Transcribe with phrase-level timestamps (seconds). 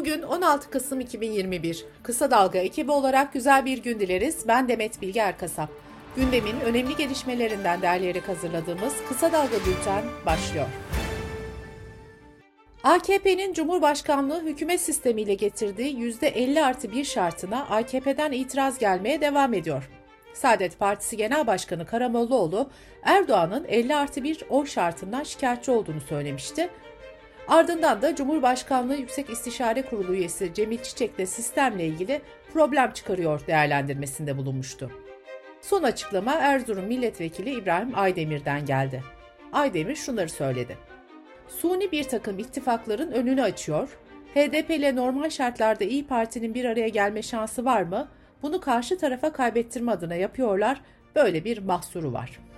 [0.00, 1.84] Bugün 16 Kasım 2021.
[2.02, 4.48] Kısa Dalga ekibi olarak güzel bir gün dileriz.
[4.48, 5.68] Ben Demet Bilge Erkasap.
[6.16, 10.66] Gündemin önemli gelişmelerinden derleyerek hazırladığımız Kısa Dalga Bülten başlıyor.
[12.84, 19.90] AKP'nin Cumhurbaşkanlığı hükümet sistemiyle getirdiği %50 artı bir şartına AKP'den itiraz gelmeye devam ediyor.
[20.34, 22.70] Saadet Partisi Genel Başkanı Karamollaoğlu,
[23.02, 26.70] Erdoğan'ın 50 artı bir oy şartından şikayetçi olduğunu söylemişti.
[27.50, 32.20] Ardından da Cumhurbaşkanlığı Yüksek İstişare Kurulu üyesi Cemil Çiçek de sistemle ilgili
[32.52, 34.90] problem çıkarıyor değerlendirmesinde bulunmuştu.
[35.60, 39.02] Son açıklama Erzurum Milletvekili İbrahim Aydemir'den geldi.
[39.52, 40.78] Aydemir şunları söyledi.
[41.48, 43.98] Suni bir takım ittifakların önünü açıyor.
[44.34, 48.08] HDP ile normal şartlarda İyi Parti'nin bir araya gelme şansı var mı?
[48.42, 50.80] Bunu karşı tarafa kaybettirme adına yapıyorlar.
[51.14, 52.49] Böyle bir mahsuru var.''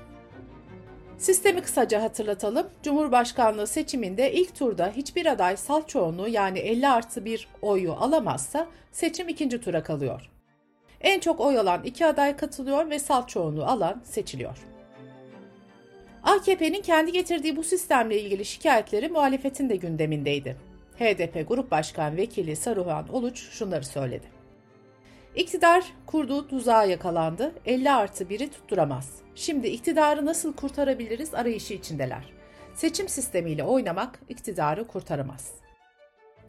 [1.23, 2.67] Sistemi kısaca hatırlatalım.
[2.83, 9.29] Cumhurbaşkanlığı seçiminde ilk turda hiçbir aday salt çoğunluğu yani 50 artı bir oyu alamazsa seçim
[9.29, 10.31] ikinci tura kalıyor.
[11.01, 14.59] En çok oy alan iki aday katılıyor ve salt çoğunluğu alan seçiliyor.
[16.23, 20.57] AKP'nin kendi getirdiği bu sistemle ilgili şikayetleri muhalefetin de gündemindeydi.
[20.99, 24.42] HDP Grup Başkan Vekili Saruhan Oluç şunları söyledi.
[25.37, 29.15] İktidar kurduğu tuzağa yakalandı, 50 artı biri tutturamaz.
[29.35, 32.33] Şimdi iktidarı nasıl kurtarabiliriz arayışı içindeler.
[32.75, 35.55] Seçim sistemiyle oynamak iktidarı kurtaramaz.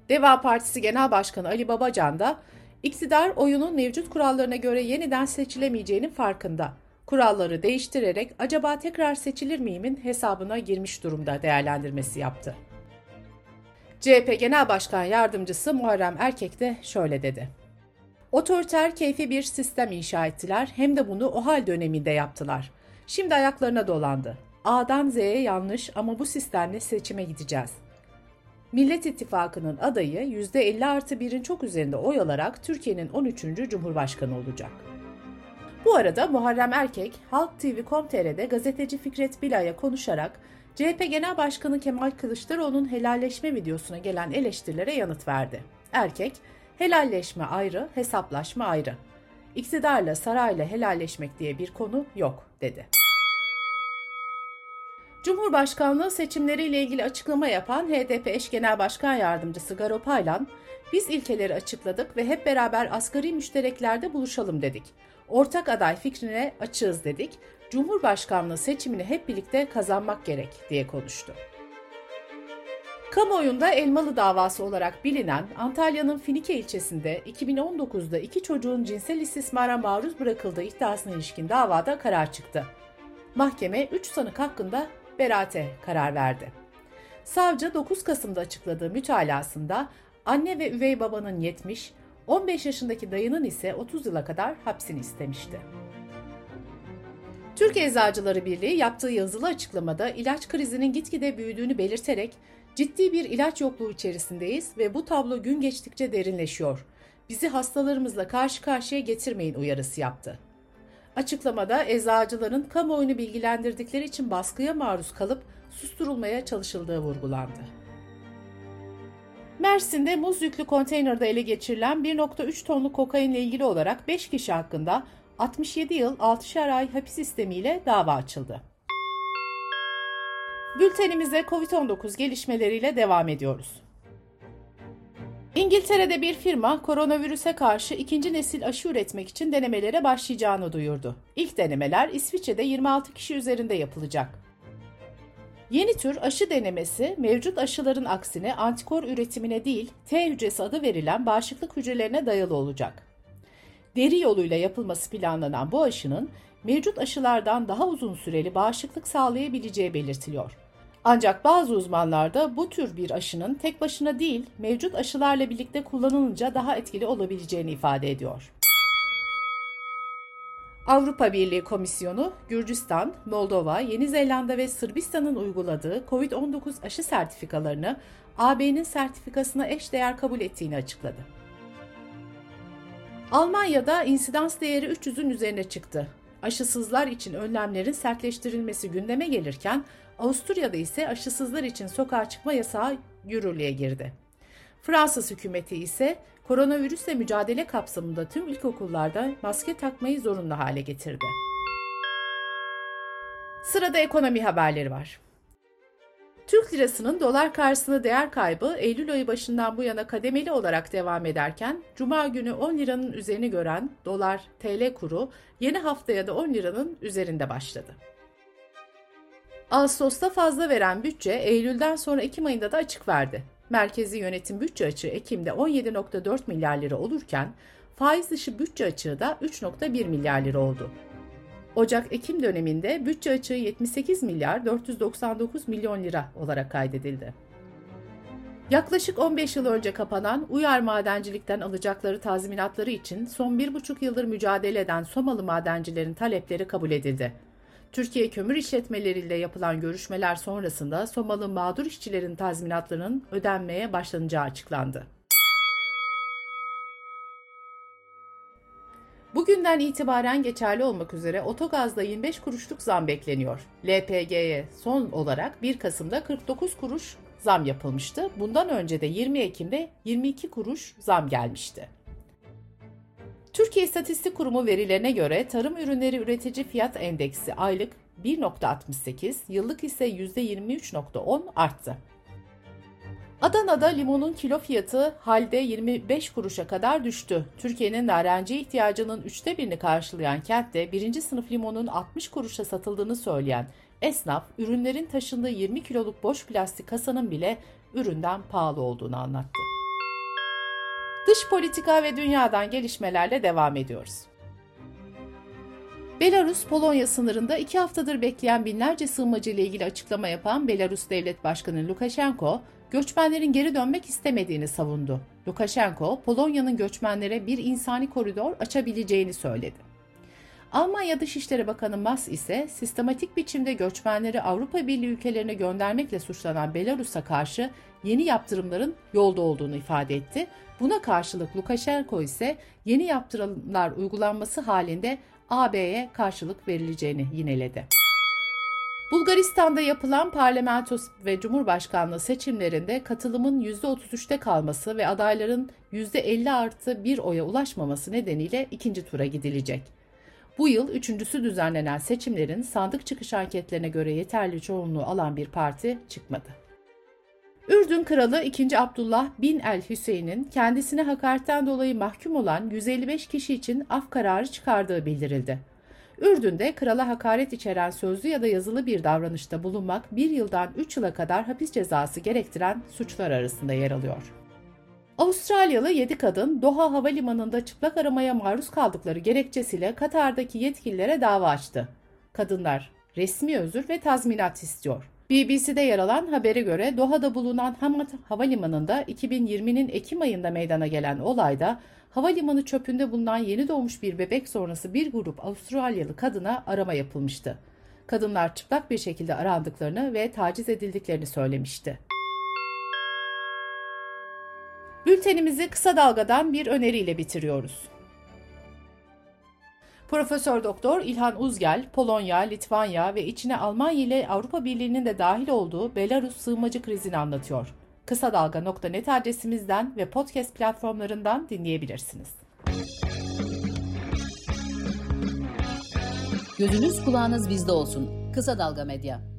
[0.09, 2.39] Deva Partisi Genel Başkanı Ali Babacan da
[2.83, 6.73] iktidar oyunun mevcut kurallarına göre yeniden seçilemeyeceğinin farkında.
[7.05, 12.55] Kuralları değiştirerek acaba tekrar seçilir miyimin hesabına girmiş durumda değerlendirmesi yaptı.
[14.01, 17.62] CHP Genel Başkan Yardımcısı Muharrem Erkek de şöyle dedi.
[18.33, 22.71] Otoriter keyfi bir sistem inşa ettiler hem de bunu OHAL döneminde yaptılar.
[23.07, 24.37] Şimdi ayaklarına dolandı.
[24.65, 27.71] A'dan Z'ye yanlış ama bu sistemle seçime gideceğiz.
[28.71, 33.69] Millet İttifakı'nın adayı %50 artı 1'in çok üzerinde oy alarak Türkiye'nin 13.
[33.69, 34.71] Cumhurbaşkanı olacak.
[35.85, 40.39] Bu arada Muharrem Erkek, Halk TV.com.tr'de gazeteci Fikret Bilay'a konuşarak
[40.75, 45.63] CHP Genel Başkanı Kemal Kılıçdaroğlu'nun helalleşme videosuna gelen eleştirilere yanıt verdi.
[45.91, 46.33] Erkek,
[46.77, 48.95] Helalleşme ayrı, hesaplaşma ayrı.
[49.55, 52.87] İktidarla sarayla helalleşmek diye bir konu yok dedi.
[55.23, 60.47] Cumhurbaşkanlığı seçimleriyle ilgili açıklama yapan HDP eş genel başkan yardımcısı Garo Paylan,
[60.93, 64.83] biz ilkeleri açıkladık ve hep beraber asgari müştereklerde buluşalım dedik.
[65.27, 67.31] Ortak aday fikrine açığız dedik.
[67.69, 71.33] Cumhurbaşkanlığı seçimini hep birlikte kazanmak gerek diye konuştu.
[73.13, 80.63] Kamuoyunda Elmalı davası olarak bilinen Antalya'nın Finike ilçesinde 2019'da iki çocuğun cinsel istismara maruz bırakıldığı
[80.63, 82.65] iddiasına ilişkin davada karar çıktı.
[83.35, 84.87] Mahkeme 3 sanık hakkında
[85.19, 86.51] beraate karar verdi.
[87.23, 89.89] Savcı 9 Kasım'da açıkladığı mütalasında
[90.25, 91.93] anne ve üvey babanın 70,
[92.27, 95.59] 15 yaşındaki dayının ise 30 yıla kadar hapsini istemişti.
[97.55, 102.33] Türk Eczacıları Birliği yaptığı yazılı açıklamada ilaç krizinin gitgide büyüdüğünü belirterek
[102.75, 106.85] Ciddi bir ilaç yokluğu içerisindeyiz ve bu tablo gün geçtikçe derinleşiyor.
[107.29, 110.39] Bizi hastalarımızla karşı karşıya getirmeyin uyarısı yaptı.
[111.15, 117.59] Açıklamada eczacıların kamuoyunu bilgilendirdikleri için baskıya maruz kalıp susturulmaya çalışıldığı vurgulandı.
[119.59, 125.03] Mersin'de muz yüklü konteynerde ele geçirilen 1.3 tonluk kokainle ilgili olarak 5 kişi hakkında
[125.39, 128.72] 67 yıl 6'şer ay hapis istemiyle dava açıldı.
[130.79, 133.71] Bültenimize COVID-19 gelişmeleriyle devam ediyoruz.
[135.55, 141.15] İngiltere'de bir firma koronavirüse karşı ikinci nesil aşı üretmek için denemelere başlayacağını duyurdu.
[141.35, 144.39] İlk denemeler İsviçre'de 26 kişi üzerinde yapılacak.
[145.71, 151.77] Yeni tür aşı denemesi mevcut aşıların aksine antikor üretimine değil T hücresi adı verilen bağışıklık
[151.77, 153.07] hücrelerine dayalı olacak.
[153.95, 156.29] Deri yoluyla yapılması planlanan bu aşının
[156.63, 160.62] mevcut aşılardan daha uzun süreli bağışıklık sağlayabileceği belirtiliyor.
[161.05, 166.53] Ancak bazı uzmanlar da bu tür bir aşının tek başına değil, mevcut aşılarla birlikte kullanılınca
[166.53, 168.53] daha etkili olabileceğini ifade ediyor.
[170.87, 177.99] Avrupa Birliği Komisyonu, Gürcistan, Moldova, Yeni Zelanda ve Sırbistan'ın uyguladığı COVID-19 aşı sertifikalarını
[178.37, 181.25] AB'nin sertifikasına eş değer kabul ettiğini açıkladı.
[183.31, 186.07] Almanya'da insidans değeri 300'ün üzerine çıktı.
[186.43, 189.83] Aşısızlar için önlemlerin sertleştirilmesi gündeme gelirken
[190.19, 194.13] Avusturya'da ise aşısızlar için sokağa çıkma yasağı yürürlüğe girdi.
[194.81, 196.17] Fransız hükümeti ise
[196.47, 201.25] koronavirüsle mücadele kapsamında tüm ilkokullarda maske takmayı zorunlu hale getirdi.
[203.63, 205.19] Sırada ekonomi haberleri var.
[206.53, 211.83] Türk lirasının dolar karşısında değer kaybı Eylül ayı başından bu yana kademeli olarak devam ederken
[211.95, 215.29] Cuma günü 10 liranın üzerini gören dolar TL kuru
[215.59, 217.95] yeni haftaya da 10 liranın üzerinde başladı.
[219.71, 223.43] Ağustos'ta fazla veren bütçe Eylül'den sonra Ekim ayında da açık verdi.
[223.69, 227.47] Merkezi yönetim bütçe açığı Ekim'de 17.4 milyar lira olurken
[227.95, 230.91] faiz dışı bütçe açığı da 3.1 milyar lira oldu.
[231.75, 237.33] Ocak-Ekim döneminde bütçe açığı 78 milyar 499 milyon lira olarak kaydedildi.
[238.69, 244.79] Yaklaşık 15 yıl önce kapanan Uyar Madencilikten alacakları tazminatları için son bir buçuk yıldır mücadele
[244.79, 247.33] eden Somalı madencilerin talepleri kabul edildi.
[247.91, 255.07] Türkiye kömür işletmeleriyle yapılan görüşmeler sonrasında Somalı mağdur işçilerin tazminatlarının ödenmeye başlanacağı açıklandı.
[259.35, 263.59] Bugünden itibaren geçerli olmak üzere otogazda 25 kuruşluk zam bekleniyor.
[263.85, 268.29] LPG'ye son olarak 1 Kasım'da 49 kuruş zam yapılmıştı.
[268.39, 271.89] Bundan önce de 20 Ekim'de 22 kuruş zam gelmişti.
[273.53, 277.93] Türkiye İstatistik Kurumu verilerine göre tarım ürünleri üretici fiyat endeksi aylık
[278.23, 281.97] 1.68, yıllık ise %23.10 arttı.
[283.43, 287.45] Adana'da limonun kilo fiyatı halde 25 kuruşa kadar düştü.
[287.57, 293.67] Türkiye'nin narenci ihtiyacının üçte birini karşılayan kentte birinci sınıf limonun 60 kuruşa satıldığını söyleyen
[294.01, 297.57] esnaf, ürünlerin taşındığı 20 kiloluk boş plastik kasanın bile
[297.93, 299.59] üründen pahalı olduğunu anlattı.
[301.27, 304.32] Dış politika ve dünyadan gelişmelerle devam ediyoruz.
[306.23, 312.61] Belarus-Polonya sınırında iki haftadır bekleyen binlerce sığınmacı ile ilgili açıklama yapan Belarus Devlet Başkanı Lukashenko,
[312.91, 315.21] göçmenlerin geri dönmek istemediğini savundu.
[315.47, 319.75] Lukashenko, Polonya'nın göçmenlere bir insani koridor açabileceğini söyledi.
[320.71, 327.69] Almanya Dışişleri Bakanı Mas ise sistematik biçimde göçmenleri Avrupa Birliği ülkelerine göndermekle suçlanan Belarus'a karşı
[328.03, 330.47] yeni yaptırımların yolda olduğunu ifade etti.
[330.79, 335.17] Buna karşılık Lukashenko ise yeni yaptırımlar uygulanması halinde
[335.49, 337.87] AB'ye karşılık verileceğini yineledi.
[339.11, 347.43] Bulgaristan'da yapılan parlamento ve cumhurbaşkanlığı seçimlerinde katılımın %33'te kalması ve adayların %50 artı bir oya
[347.43, 349.81] ulaşmaması nedeniyle ikinci tura gidilecek.
[350.57, 356.62] Bu yıl üçüncüsü düzenlenen seçimlerin sandık çıkış anketlerine göre yeterli çoğunluğu alan bir parti çıkmadı.
[357.83, 358.79] Ürdün Kralı 2.
[358.79, 365.05] Abdullah bin el Hüseyin'in kendisine hakaretten dolayı mahkum olan 155 kişi için af kararı çıkardığı
[365.05, 365.59] bildirildi.
[366.17, 371.13] Ürdün'de krala hakaret içeren sözlü ya da yazılı bir davranışta bulunmak bir yıldan 3 yıla
[371.13, 374.33] kadar hapis cezası gerektiren suçlar arasında yer alıyor.
[375.17, 381.87] Avustralyalı 7 kadın Doha Havalimanı'nda çıplak aramaya maruz kaldıkları gerekçesiyle Katar'daki yetkililere dava açtı.
[382.33, 385.12] Kadınlar resmi özür ve tazminat istiyor.
[385.29, 391.79] BBC'de yer alan habere göre Doha'da bulunan Hamad Havalimanı'nda 2020'nin Ekim ayında meydana gelen olayda
[392.11, 397.57] havalimanı çöpünde bulunan yeni doğmuş bir bebek sonrası bir grup Avustralyalı kadına arama yapılmıştı.
[398.07, 401.99] Kadınlar çıplak bir şekilde arandıklarını ve taciz edildiklerini söylemişti.
[405.05, 407.89] Bültenimizi kısa dalgadan bir öneriyle bitiriyoruz.
[410.13, 415.95] Profesör Doktor İlhan Uzgel, Polonya, Litvanya ve içine Almanya ile Avrupa Birliği'nin de dahil olduğu
[415.95, 417.73] Belarus sığınmacı krizini anlatıyor.
[418.05, 422.35] Kısa Dalga.net adresimizden ve podcast platformlarından dinleyebilirsiniz.
[426.57, 428.31] Gözünüz kulağınız bizde olsun.
[428.33, 429.32] Kısa Dalga Medya.